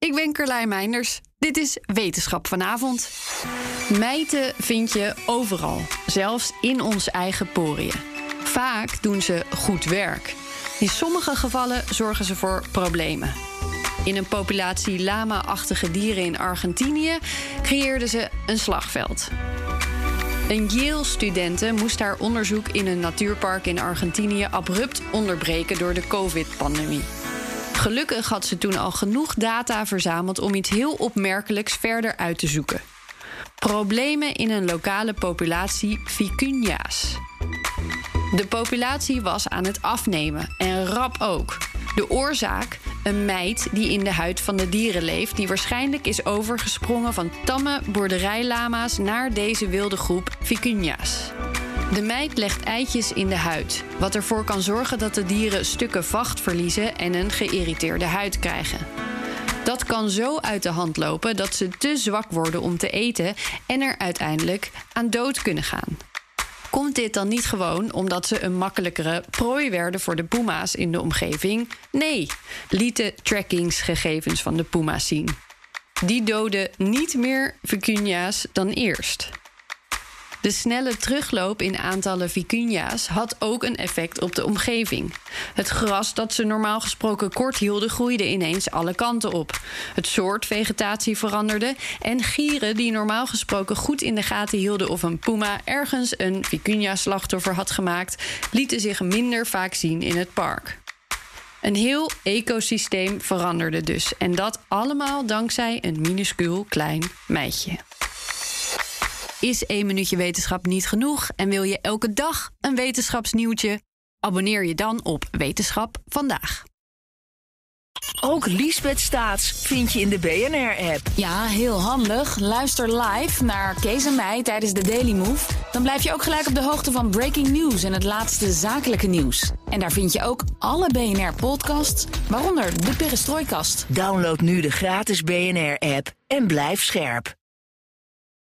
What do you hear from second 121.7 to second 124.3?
handig. Luister live naar Kees en